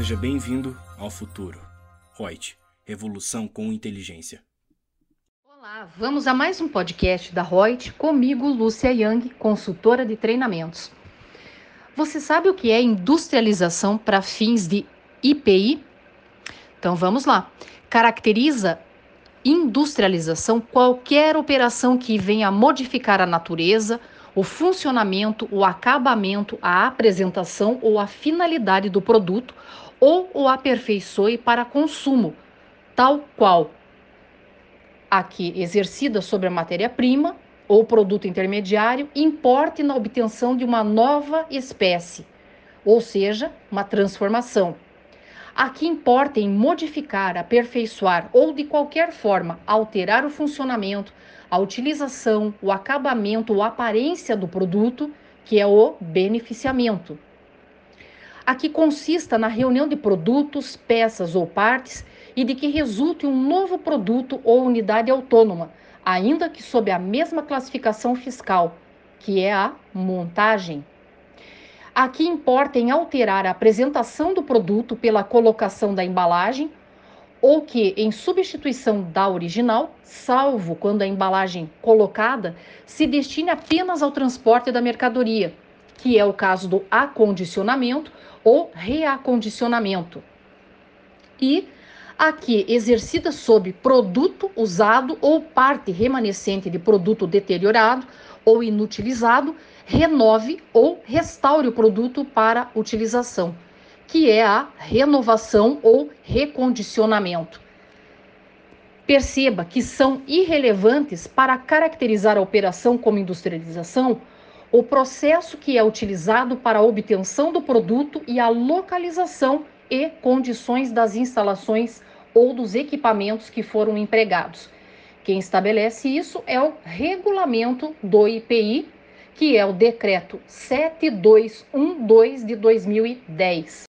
Seja 0.00 0.16
bem-vindo 0.16 0.74
ao 0.96 1.10
futuro. 1.10 1.60
Reut, 2.18 2.56
revolução 2.86 3.46
com 3.46 3.70
inteligência. 3.70 4.42
Olá, 5.46 5.86
vamos 5.94 6.26
a 6.26 6.32
mais 6.32 6.58
um 6.58 6.66
podcast 6.66 7.34
da 7.34 7.42
Reut 7.42 7.92
comigo, 7.92 8.48
Lúcia 8.48 8.90
Yang, 8.94 9.28
consultora 9.34 10.06
de 10.06 10.16
treinamentos. 10.16 10.90
Você 11.94 12.18
sabe 12.18 12.48
o 12.48 12.54
que 12.54 12.70
é 12.70 12.80
industrialização 12.80 13.98
para 13.98 14.22
fins 14.22 14.66
de 14.66 14.86
IPI? 15.22 15.84
Então 16.78 16.96
vamos 16.96 17.26
lá. 17.26 17.50
Caracteriza 17.90 18.80
industrialização 19.44 20.62
qualquer 20.62 21.36
operação 21.36 21.98
que 21.98 22.16
venha 22.16 22.48
a 22.48 22.50
modificar 22.50 23.20
a 23.20 23.26
natureza, 23.26 24.00
o 24.34 24.42
funcionamento, 24.42 25.48
o 25.50 25.64
acabamento, 25.64 26.58
a 26.62 26.86
apresentação 26.86 27.78
ou 27.82 27.98
a 27.98 28.06
finalidade 28.06 28.88
do 28.88 29.00
produto 29.00 29.54
ou 29.98 30.30
o 30.32 30.48
aperfeiçoe 30.48 31.36
para 31.36 31.64
consumo, 31.64 32.34
tal 32.94 33.24
qual 33.36 33.70
aqui 35.10 35.52
exercida 35.56 36.22
sobre 36.22 36.46
a 36.46 36.50
matéria-prima 36.50 37.36
ou 37.66 37.84
produto 37.84 38.26
intermediário, 38.26 39.08
importe 39.14 39.82
na 39.82 39.94
obtenção 39.94 40.56
de 40.56 40.64
uma 40.64 40.82
nova 40.82 41.46
espécie, 41.50 42.26
ou 42.84 43.00
seja, 43.00 43.52
uma 43.70 43.84
transformação. 43.84 44.74
Aqui 45.54 45.86
importa 45.86 46.40
em 46.40 46.48
modificar, 46.48 47.36
aperfeiçoar 47.36 48.30
ou 48.32 48.52
de 48.52 48.64
qualquer 48.64 49.12
forma 49.12 49.60
alterar 49.66 50.24
o 50.24 50.30
funcionamento, 50.30 51.12
a 51.50 51.58
utilização, 51.58 52.54
o 52.62 52.70
acabamento 52.70 53.52
ou 53.52 53.62
aparência 53.62 54.36
do 54.36 54.46
produto, 54.46 55.10
que 55.44 55.58
é 55.58 55.66
o 55.66 55.96
beneficiamento. 56.00 57.18
Aqui 58.46 58.68
consista 58.68 59.36
na 59.36 59.48
reunião 59.48 59.88
de 59.88 59.96
produtos, 59.96 60.76
peças 60.76 61.34
ou 61.34 61.46
partes 61.46 62.04
e 62.36 62.44
de 62.44 62.54
que 62.54 62.68
resulte 62.68 63.26
um 63.26 63.36
novo 63.36 63.78
produto 63.78 64.40
ou 64.44 64.64
unidade 64.64 65.10
autônoma, 65.10 65.72
ainda 66.04 66.48
que 66.48 66.62
sob 66.62 66.90
a 66.90 66.98
mesma 66.98 67.42
classificação 67.42 68.14
fiscal, 68.14 68.76
que 69.18 69.40
é 69.40 69.52
a 69.52 69.72
montagem. 69.92 70.84
Aqui 71.94 72.26
importa 72.26 72.78
em 72.78 72.90
alterar 72.90 73.44
a 73.44 73.50
apresentação 73.50 74.32
do 74.32 74.42
produto 74.42 74.94
pela 74.94 75.24
colocação 75.24 75.94
da 75.94 76.04
embalagem 76.04 76.70
ou 77.40 77.62
que, 77.62 77.94
em 77.96 78.10
substituição 78.10 79.02
da 79.02 79.28
original, 79.28 79.94
salvo 80.02 80.74
quando 80.74 81.02
a 81.02 81.06
embalagem 81.06 81.70
colocada 81.80 82.54
se 82.84 83.06
destine 83.06 83.50
apenas 83.50 84.02
ao 84.02 84.10
transporte 84.10 84.70
da 84.70 84.80
mercadoria, 84.80 85.54
que 85.96 86.18
é 86.18 86.24
o 86.24 86.34
caso 86.34 86.68
do 86.68 86.84
acondicionamento 86.90 88.12
ou 88.44 88.70
reacondicionamento. 88.74 90.22
E 91.40 91.68
aqui 92.18 92.66
exercida 92.68 93.32
sob 93.32 93.72
produto 93.72 94.50
usado 94.54 95.16
ou 95.22 95.40
parte 95.40 95.90
remanescente 95.90 96.68
de 96.68 96.78
produto 96.78 97.26
deteriorado 97.26 98.06
ou 98.44 98.62
inutilizado, 98.62 99.56
renove 99.86 100.62
ou 100.72 101.00
restaure 101.04 101.68
o 101.68 101.72
produto 101.72 102.24
para 102.24 102.70
utilização 102.74 103.54
que 104.10 104.28
é 104.28 104.44
a 104.44 104.68
renovação 104.76 105.78
ou 105.84 106.10
recondicionamento. 106.24 107.60
Perceba 109.06 109.64
que 109.64 109.80
são 109.80 110.22
irrelevantes 110.26 111.28
para 111.28 111.56
caracterizar 111.56 112.36
a 112.36 112.40
operação 112.40 112.98
como 112.98 113.18
industrialização 113.18 114.20
o 114.72 114.82
processo 114.82 115.56
que 115.56 115.76
é 115.76 115.82
utilizado 115.82 116.56
para 116.56 116.78
a 116.78 116.82
obtenção 116.82 117.52
do 117.52 117.60
produto 117.60 118.22
e 118.26 118.38
a 118.38 118.48
localização 118.48 119.64
e 119.90 120.08
condições 120.08 120.92
das 120.92 121.16
instalações 121.16 122.00
ou 122.32 122.54
dos 122.54 122.74
equipamentos 122.76 123.50
que 123.50 123.62
foram 123.64 123.98
empregados. 123.98 124.70
Quem 125.24 125.38
estabelece 125.38 126.08
isso 126.08 126.42
é 126.46 126.60
o 126.60 126.72
regulamento 126.84 127.94
do 128.02 128.26
IPI, 128.28 128.88
que 129.34 129.56
é 129.56 129.66
o 129.66 129.72
decreto 129.72 130.40
7212 130.46 132.44
de 132.46 132.54
2010. 132.54 133.89